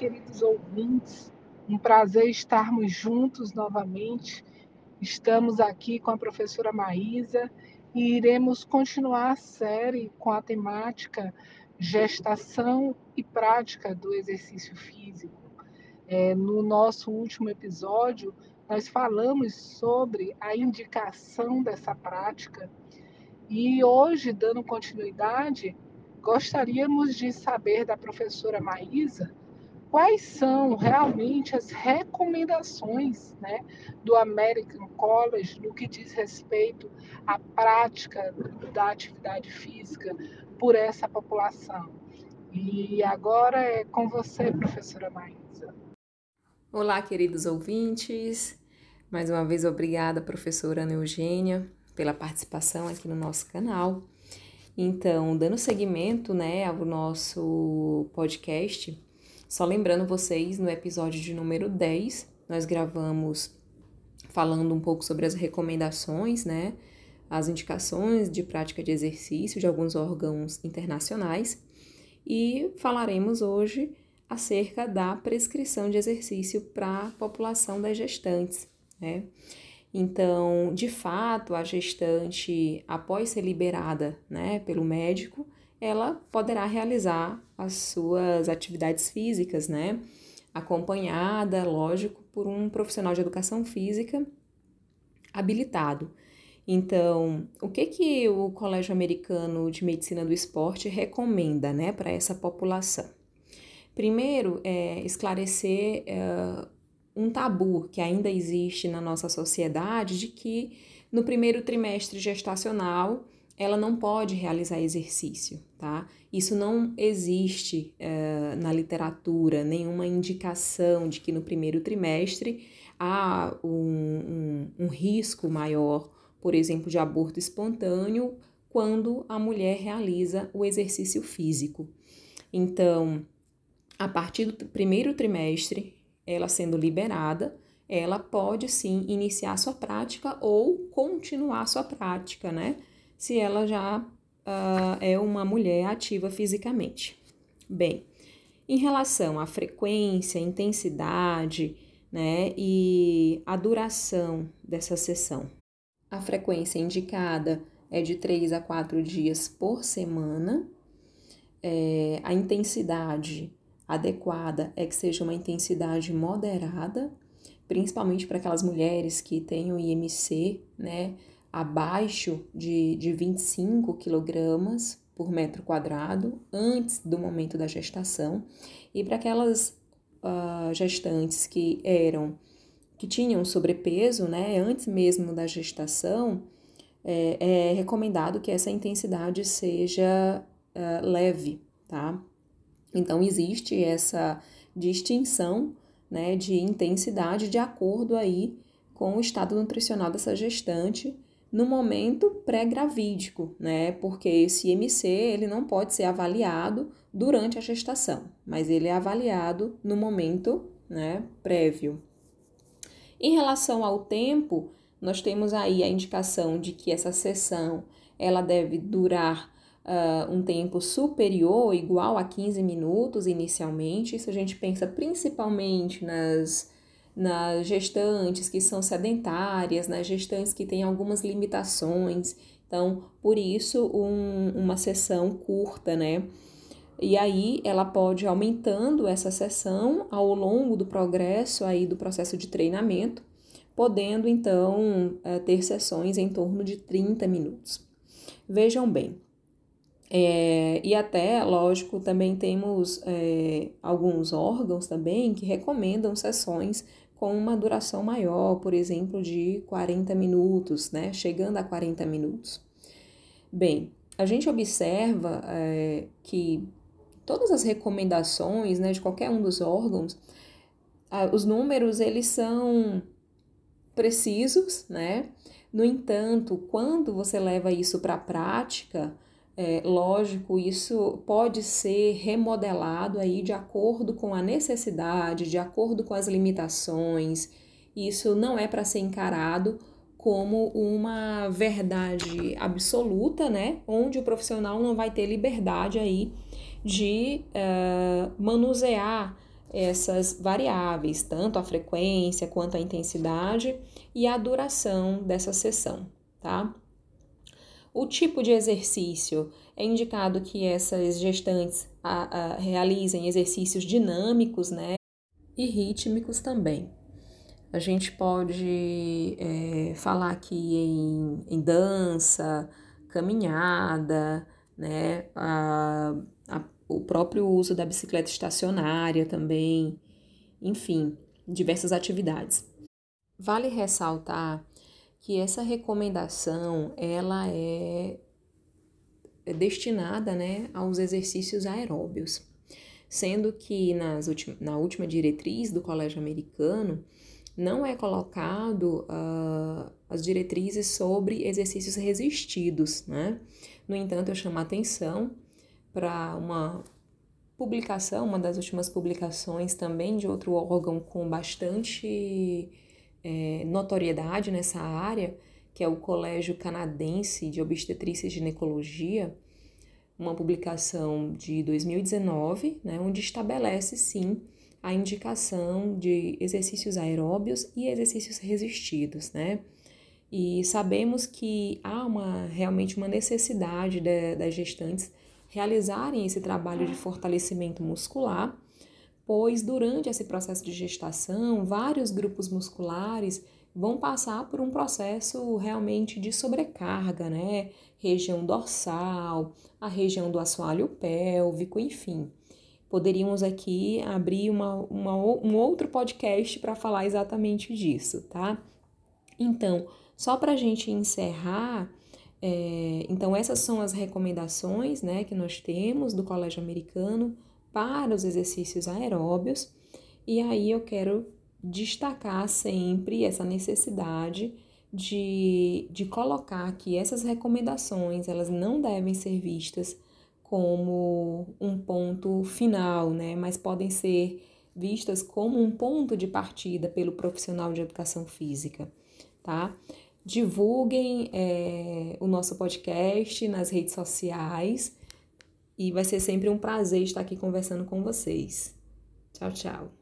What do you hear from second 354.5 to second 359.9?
a atenção para uma publicação, uma das últimas publicações